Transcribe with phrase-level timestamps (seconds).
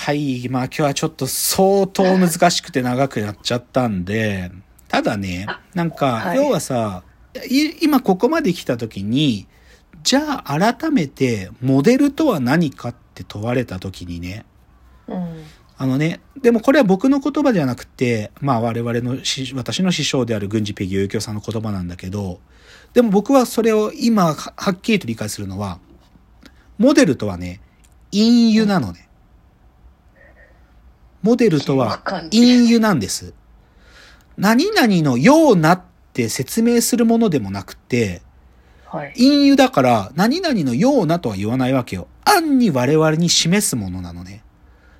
[0.00, 0.48] はい。
[0.48, 4.50] まあ今日はちょっと相当難しくて長くなっちゃったんで、
[4.88, 7.02] ただね、なんか、はい要はさ、
[7.50, 9.46] い今ここまで来た時に、
[10.02, 14.46] じゃあ改めてモデルとは何かって問われた時にね、
[15.06, 15.44] うん。
[15.76, 22.40] あのね、でもこれは僕の言葉じゃなくて、まあ我々のし、私の師匠である軍事ペギヨユキョさんの言葉なんだけど、
[22.94, 25.78] でも僕はそれを今ははっきりと理解するのは、
[26.78, 27.60] モデルとはね、
[28.12, 29.09] 隠喩なのね。
[31.22, 33.34] モデルとは隠喩なんです。
[34.36, 38.22] 何々のようなって説明するものでもなくて、
[38.86, 39.12] はい。
[39.16, 42.08] 隠喩だから何々のようなとは言わないわけよ。
[42.24, 44.42] 暗に我々に示すものなのね。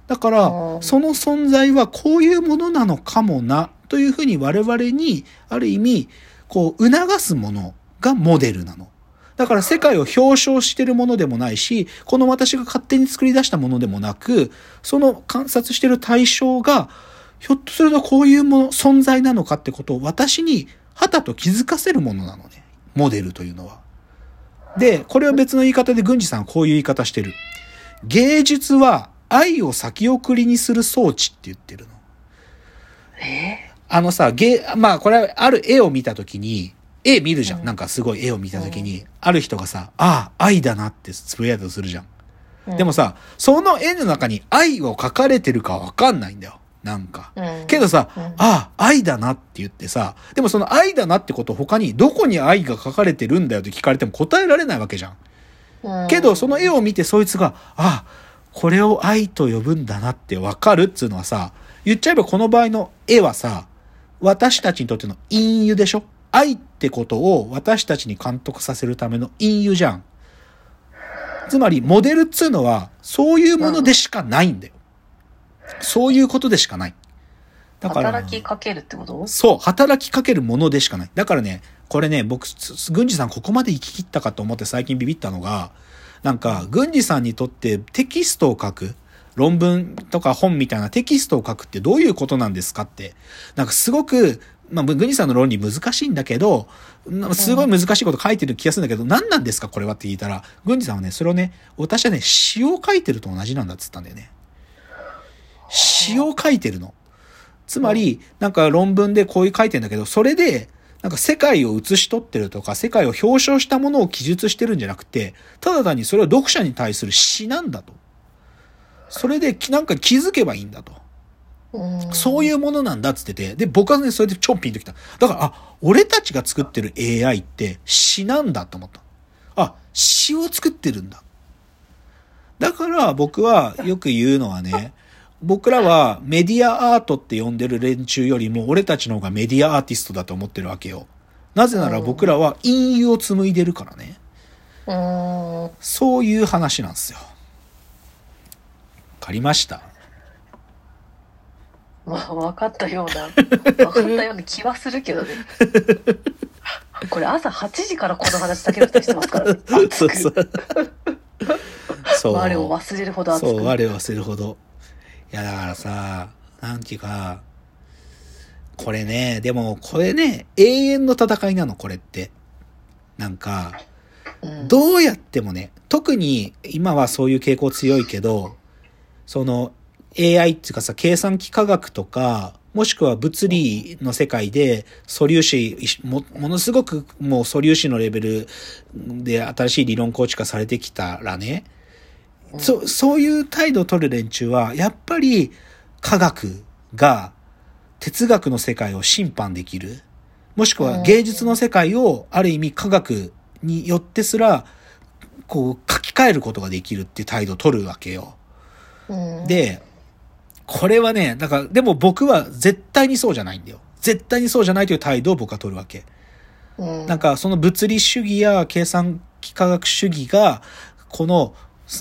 [0.06, 6.08] だからう、んその存在はこういうものなのかもな、というふうに我々に、ある意味、
[6.48, 8.89] こう、促すものがモデルなの。
[9.40, 16.90] だから世界を表彰してるものでもないし、この私が勝手に作り出したものでもなく、その観察してる対象が、
[17.38, 22.62] ひょっとするとこういうもの、存在なのかってことを私に、はたと気づかせるものなのね。
[22.94, 23.80] モデルというのは。
[24.76, 27.32] で、これは別の言い方で軍事さんはこういう言い方してる。
[28.04, 31.92] 芸術は愛を先送りにする装置って言ってるの。
[33.26, 33.70] え？
[33.88, 37.64] あのさ、芸、まあこれはある絵を見たときに、絵見るじゃん。
[37.64, 42.04] なんかすごい絵を見たときに、ある人がさ、ああ、愛だなってつぶやいたとするじゃん。
[42.68, 46.58] ーでも、さ、その絵の中に愛を描かれてるかわかんないんだよ。
[46.82, 47.32] なんか。
[47.36, 55.12] うんけどさ、うんああ、愛だなって言ってさ、でもその愛だなってこと他にどこに愛が描かれてるんだよって聞かれても答えられないわけじゃん。
[55.82, 58.04] うんけど、その絵を見てそいつが、あ、
[58.52, 61.52] これを愛と呼ぶんだなってわかるっつうのはさ、
[61.84, 63.66] 言っちゃえばこの場合の絵はさ、
[64.20, 66.02] 私たちにとっての隠喩でしょ？
[66.32, 70.04] 愛ってことを私たちに監督させるための隠喩じゃん。
[71.48, 74.74] つまり、モデルっつうのは、そういうものでしかないんだよ。
[75.80, 76.94] そういうことでしかない。
[77.80, 79.26] だから、働きかけるってこと？
[79.26, 81.10] そう、働きかけるものでしかない。
[81.14, 85.72] だからね、これね、僕、す軍事さんここまで行き切ったかと思って最近ビビったのが、
[86.22, 88.94] なんか、軍事さんにとってテキストを書く、
[89.34, 93.14] 論文とか本みたいなテキストを書くってどういうことなんですかって、
[93.56, 96.68] なんかすごく、まあ、軍事さんの論理難しいんだけど、
[97.06, 104.30] なすごい難しいこと書いてる気がするんだけど、何なんですかこれはって聞いたら、軍事さんはね、それをね、私はね、詩を書いてると同じなんだっつったんだよね。
[105.68, 106.94] 詩を書いてるの。
[107.66, 110.68] つまり、なんか論文でこういう書いてんだけど、それで、
[111.02, 117.92] なんか世界を写し取ってるとか、世界を表彰したものを記述してるんじゃなくて、ただ単にそれは読者に対する詩なんだと。
[119.08, 120.99] それできなんか気づけばいいんだと。
[121.72, 124.94] うんそういうものなんだっつってて、で、僕はね、それでちょんピンときた。
[125.18, 129.00] だから、あ、俺たちが作ってる AI って詩なんだと思った。
[129.56, 131.22] あ、詩を作ってるんだ。
[132.58, 134.92] だから僕はよく言うのはね、
[135.42, 141.06] 僕らはメディアアートって呼んでる連中よりも俺たちの方がメディアアーティストだと思ってるわけよ。
[141.54, 144.18] なぜなら僕らは隠喩を紡いでるからね。
[144.86, 145.70] うん。
[145.80, 147.18] そういう話なんですよ。
[147.20, 147.24] わ
[149.20, 149.76] かりました？
[149.76, 149.89] まあ、
[152.16, 155.28] 分かったような、分かったような気はするけどね。
[157.08, 159.60] これ朝8時からこの話だけだったりしてますからね。
[159.68, 160.28] 熱くそ
[162.30, 162.34] う。
[162.34, 163.46] 我を忘れるほど熱く。
[163.48, 164.56] そう、我を忘れるほど。
[165.32, 166.28] いや、だからさ、
[166.60, 167.40] なんていうか、
[168.76, 172.30] これね、でも、これね、永遠の戦いなの、これって。
[173.16, 173.90] なんか、うん
[174.68, 178.56] どうやってもね、特に今はそういう傾向強いけど、
[179.26, 179.72] その
[180.18, 188.48] AI っていうかさ、計算機科学とか、もしくは物理の世界で素粒子、もものすごくもう素粒子のレベル
[188.94, 191.64] で新しい理論構築がされてきたらね、
[192.58, 195.50] そそういう態度を取る連中は、やっぱり
[196.00, 196.62] 科学
[196.94, 197.32] が
[197.98, 200.02] 哲学の世界を審判できる。
[200.56, 203.32] もしくは芸術の世界をある意味科学
[203.62, 204.64] によってすら、
[205.46, 208.34] こう書き換えることができるっていう態度を取るわけよ。
[209.08, 209.82] うん、で、
[210.72, 213.80] これはね、だから、でも僕は絶対にそうじゃないんだよ。
[214.00, 216.04] 絶対にそうじゃないという態度を僕は取るわけ。
[216.78, 220.62] うん、なんかその物理主義や計算機科学主義が、
[221.08, 221.54] この、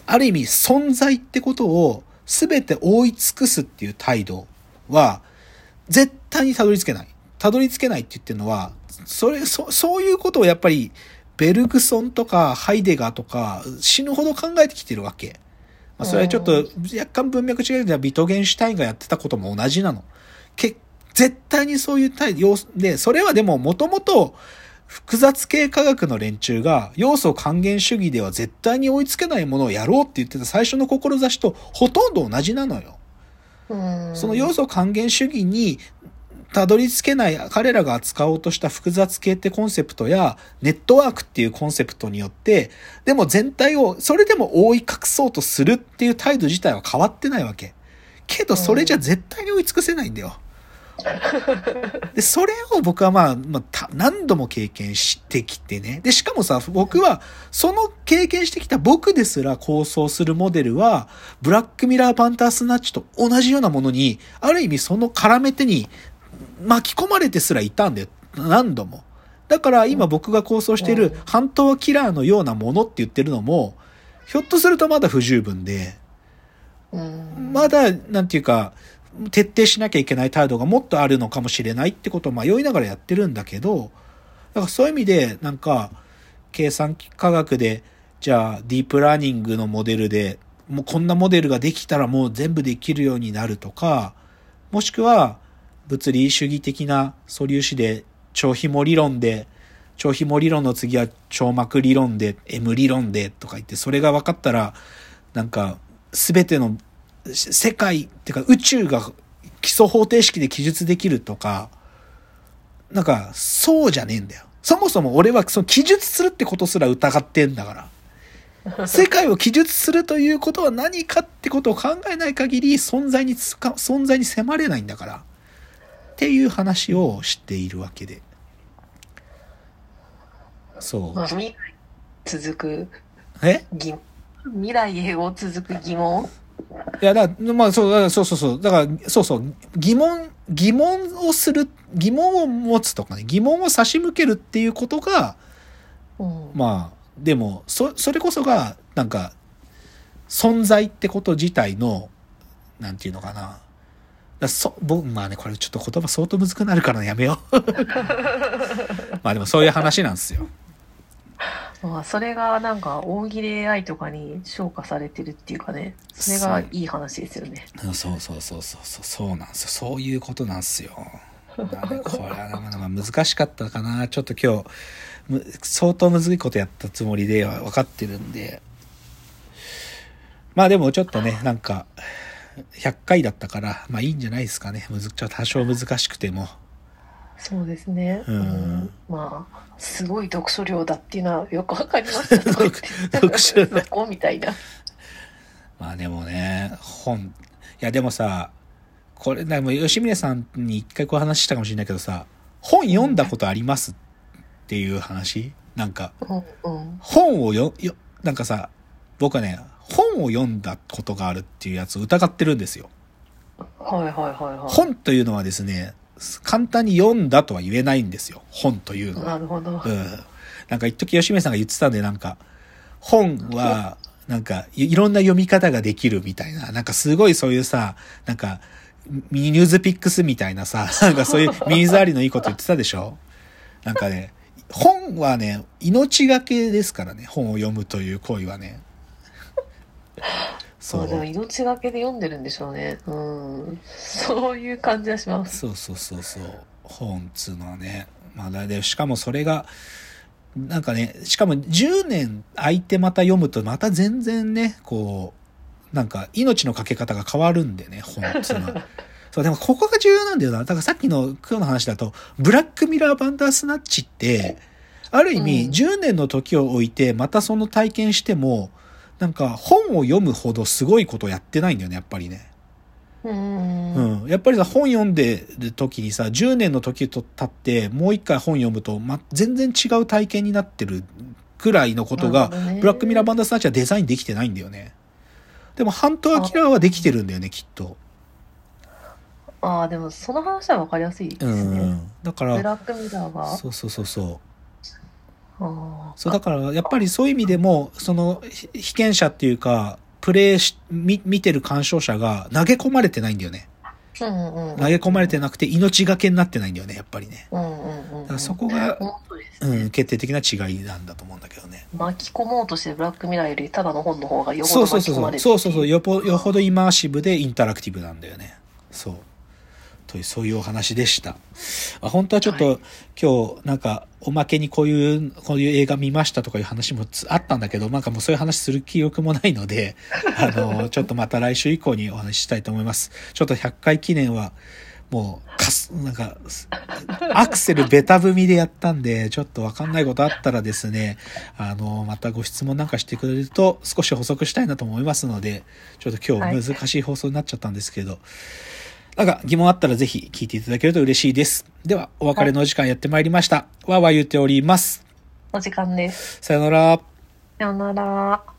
[0.06, 4.46] ある意味存在ってことを全て覆い尽くすっていう態度
[4.88, 5.24] は、
[5.88, 7.08] 絶対にたどり着けない。
[7.40, 8.72] たどり着けないって言ってるのは、
[9.06, 10.92] それ、そ、そういうことをやっぱり、
[11.38, 15.40] ベルグソンとかハイデガーとか死ぬほど考えてきてるわけ。
[16.00, 16.66] まあ、それはちょっと
[16.98, 20.04] 若干文脈違うけど、ビトゲンシュタインがやってたことも同じなの。
[20.56, 20.78] け
[21.14, 24.34] 絶対にそういう態度で、それはでももともと
[24.88, 32.98] 複雑系科学の連中が要素還元主義では絶対に追いつけないものをやろうって言ってた最初の志とほとんど同じなのよ。
[33.68, 35.78] うんその要素還元主義に
[36.54, 42.72] たどり着けない彼らが扱おうとした複雑系ってコンセプトやネットワークっていうコンセプトによって、
[43.06, 47.74] でも全体をそれでも覆い隠そうとするっていう態度自体は変わってないわけ。
[48.28, 50.40] けどそれじゃ絶対に追い尽くせないんだよ。
[52.14, 56.02] で、それを僕はまあ、まあ、た何度も経験してきてね。
[56.04, 61.08] で、しかもさ、僕は、その経験してきた僕ですら構想するモデルは、
[61.42, 65.90] ブラックミラーパンタースナッチと同じようなものに、ある意味その絡め手に
[66.62, 68.08] 巻き込まれてすらいたんだよ。
[68.36, 69.04] 何度も。
[69.48, 73.76] だから今僕が構想している半島キラーのようなものって言ってるのも、
[74.28, 75.98] ひょっとするとまだ不十分で、
[76.92, 78.74] うんまだ、なんていうか、
[79.32, 83.92] 徹底しなきゃいけない態度がもっとあるのかもしれないってことを迷いながらやってるんだけど、
[84.54, 85.92] だからそういう意味で、なんか、
[86.52, 87.84] 計算科学で、
[88.22, 90.40] じゃあ、ディープラーニングのモデルで、
[90.70, 94.14] もうこんなモデルができたらもう全部できるようになるとか、
[94.72, 95.38] もしくは、
[95.90, 99.48] 物理主義的な素粒子で、超紐理論で、
[99.98, 104.76] 超紐理論の次は超膜理論で、M 理論でとか言って、それが分かったら、
[105.34, 105.80] なんか、
[106.14, 106.78] すべての
[107.26, 109.12] 世界っていうか宇宙が
[109.62, 111.70] 基礎方程式で記述できるとか、
[112.92, 114.46] なんか、そうじゃねえんだよ。
[114.62, 117.90] そもそも俺はその記述するってことすら疑ってんだか
[118.68, 118.88] ら。
[118.88, 125.24] 世界を記述するということは何かってことを考えない限り存在につか、存在に迫れないんだから。
[126.20, 128.22] っていう話をしているわけで。
[130.82, 131.24] そうま。
[131.24, 131.56] あ未来
[132.26, 132.88] 続く
[133.42, 133.66] え？
[133.72, 133.96] 疑
[134.44, 136.30] 未来へを続く疑問？
[137.02, 138.62] いや、だからまあ、そう、だからそうそうそう。
[138.62, 139.54] だから、そうそう。
[139.78, 145.38] 疑問、疑問をする、疑問を持つとかね、疑問を差し向けるっていうことが、
[146.20, 149.32] うんまあ、でも、そ、それこそが、なんか、
[150.28, 152.10] 存在ってこと自体の、
[152.78, 153.60] なんていうのかな。
[154.40, 157.56] だそ、僕、まあね、これちょっと言葉相当難くなるからやめよう。
[159.22, 160.48] まあでもそういう話なんですよ。
[161.82, 165.96] まあそれがなんか大喜利 AI とかに昇華されてるっていうかね。
[166.14, 167.66] それがいい話ですよね。
[167.84, 169.70] うんそうそうそうそうそうそうなんですよ。
[169.70, 170.92] そういうことなんですよ。
[171.56, 174.08] これは難しかったかな。
[174.08, 174.66] ちょっと今日
[175.28, 178.62] む相当むずいことやったつもりで分かってるんで。
[180.56, 181.86] まあでもちょっとねなんか
[182.74, 184.86] 100回だったからまあいいんじゃないですかね。
[184.90, 186.48] むずちょっと多少難しくても。
[187.38, 188.24] そうですね。
[188.28, 188.90] うん。
[189.08, 194.54] まあすごい読書量だっていうのはよくわかりましたとか言って読書量みたいな。
[195.80, 197.34] まあでもね本
[197.82, 198.52] いやでもさ
[199.16, 202.26] これでも吉峰さんに一回こう話したかもしれないけどさ
[202.62, 203.96] 本読んだことありますっ
[204.68, 205.54] ていう話？
[205.76, 206.98] なんかうんうん。
[207.00, 208.70] 本をよ、よ、なんかさ、
[209.18, 209.58] 僕はね、
[209.92, 212.90] 本を読んだことがあるっていうやつを疑ってるんですよ。
[213.80, 215.94] はいはいはいはい本というのはですね、
[216.44, 218.42] 簡単に読んだとは言えないんですよ。
[218.52, 219.34] 本というのは。
[219.34, 220.06] なるほどうん。
[220.70, 222.38] なんか一時吉見さんが言ってたんで、なんか、
[223.00, 223.98] 本は、
[224.28, 227.96] なんかい、いろんな読み方ができるみたいな、なんかすごいそういうさ、
[228.26, 228.60] なんか、
[229.32, 233.18] ミニニュースピックスみたいなさ、 なんかそういう耳障りのいいこと言ってたでしょ？
[233.84, 234.34] なんかね、
[234.72, 238.82] 本はね、命がけですからね、本を読むという行為はね。
[240.80, 241.26] そそうでもう。
[241.26, 246.44] 命がけで読んでるんでしょうねうんそういう感じはしますそうそうそうそう。
[246.84, 248.08] 本っつうのはね。
[248.36, 249.66] まあ、だで、しかもそれが、
[250.56, 255.34] なんかね、しかも10年空いてまた読むとまた全然ね、こ
[255.94, 258.86] う、なんか命のかけ方が変わるんでね、本っつうのは。
[259.32, 260.60] そう、でもここが重要なんだよな。
[260.60, 264.58] だからさっきの今日の話だと、ブラックミラーバンダースナッチって、
[265.12, 268.70] ある意味うん10年の時を置いてまたその体験しても、
[269.20, 272.50] なんか本を読むほどすごいことやってないんだよね、やっぱりね。
[273.24, 274.30] うんうん。
[274.30, 281.04] やっぱりさ、本読んでる時にさ、10年の時と経って、もう一回本読むと、ま、全然違う体験になってる
[281.58, 282.48] くらいのことが、
[282.80, 284.94] ブラックミラーバンダースナッチはデザインできてないんだよね。
[285.76, 287.98] でも、ハントアキラーはできてるんだよね、きっと。
[289.62, 292.12] ああでもその話はわかりやすいでうすね、ん。
[292.24, 293.58] だから、ブラックミラーが？
[293.58, 294.49] そうそうそうそう。
[295.60, 303.68] あそう、だから、やっぱりそういう意味でも、その、ひ被験者っていうか、プレイし、見、見てる鑑賞者が投げ込まれてないんだよね。
[303.84, 307.48] あうんうんうん投げ込まれてなくて、命がけになってないんだよね、やっぱりね。
[307.52, 311.88] うんうんうんだからそこが、本当ですね、うん、決定的な違いなんだと思うんだけどね。
[311.98, 315.22] 巻き込もうとしてブラックミラーよりただの本の方がよほどそうそうそうそう。
[315.22, 315.88] 巻き込まれるそうそうそう。
[315.88, 318.56] よぽ、よほどイマーシブでインタラクティブなんだよね。
[318.92, 319.16] そう。
[320.10, 321.32] という、そういうお話でした。
[322.02, 322.80] まあ、本当はちょっと、
[323.22, 329.96] 今日、なんか、おまけにこういう、こういう映画見ましたとかいう話もつあったんだけど、なんかもうそういう話する気力もないので、
[330.38, 333.12] あの、ちょっとまた来週以降にお話ししたいと思います。
[333.34, 334.52] ちょっと100回記念は、
[335.12, 336.38] もう、かす、なんか、
[337.34, 341.18] アクセルベタ踏みでやったんで、ちょっとわかんないことあったらですね、
[341.58, 345.64] あの、またご質問なんかしてくれると少し補足したいなと思いますので、
[346.00, 348.20] ちょっと今日難しい放送になっちゃったんですけど、
[349.20, 351.66] なんか疑問あったらぜひ聞いていただけると嬉しいです。
[351.84, 353.66] では、お別れのお時間やってまいりました。
[353.86, 355.06] わーわー言っております。
[355.52, 356.38] お時間です。
[356.42, 357.02] さよなら。
[357.58, 358.59] さよなら。